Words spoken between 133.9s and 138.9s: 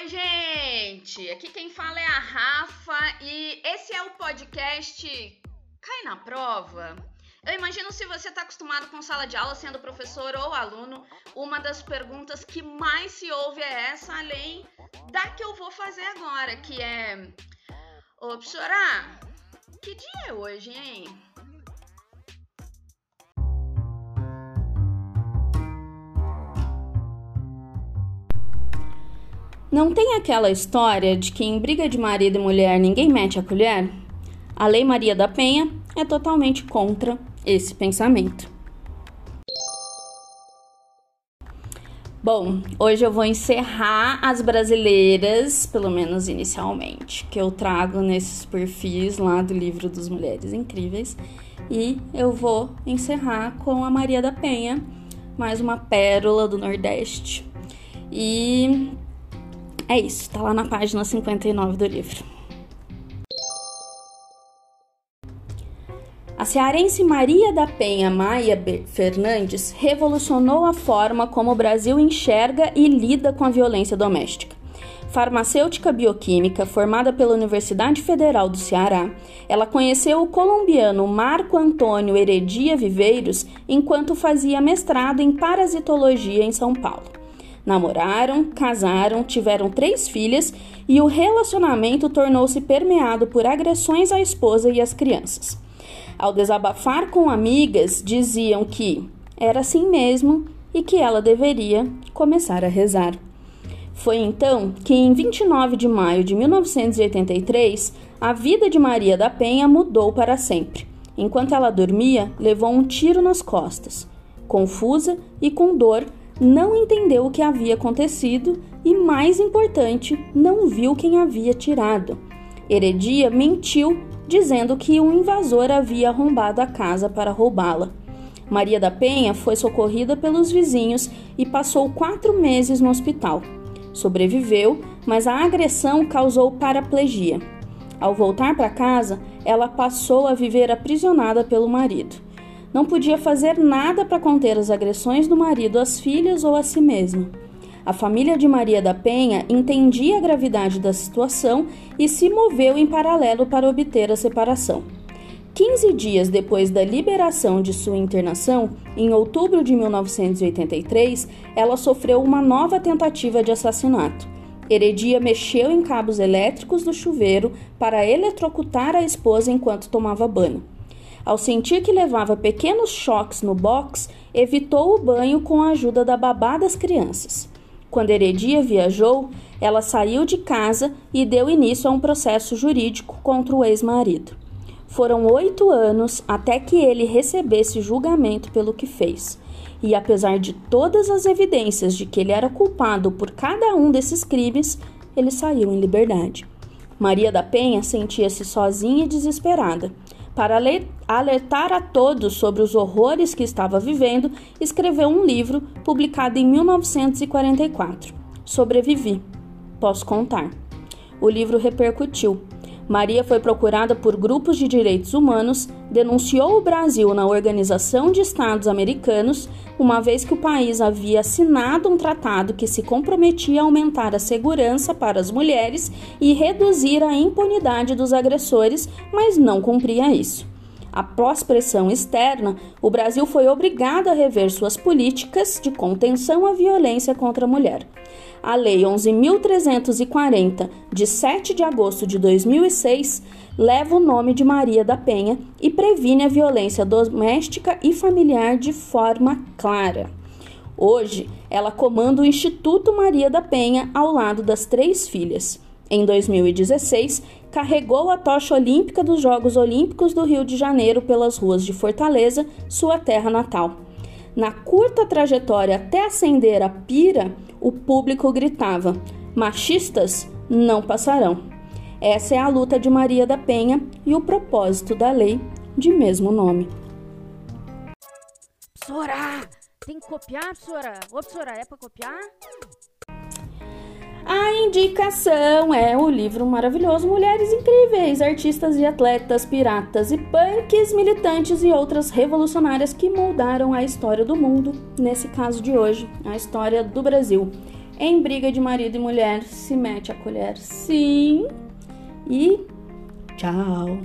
Sobreviveu, mas a agressão causou paraplegia. Ao voltar para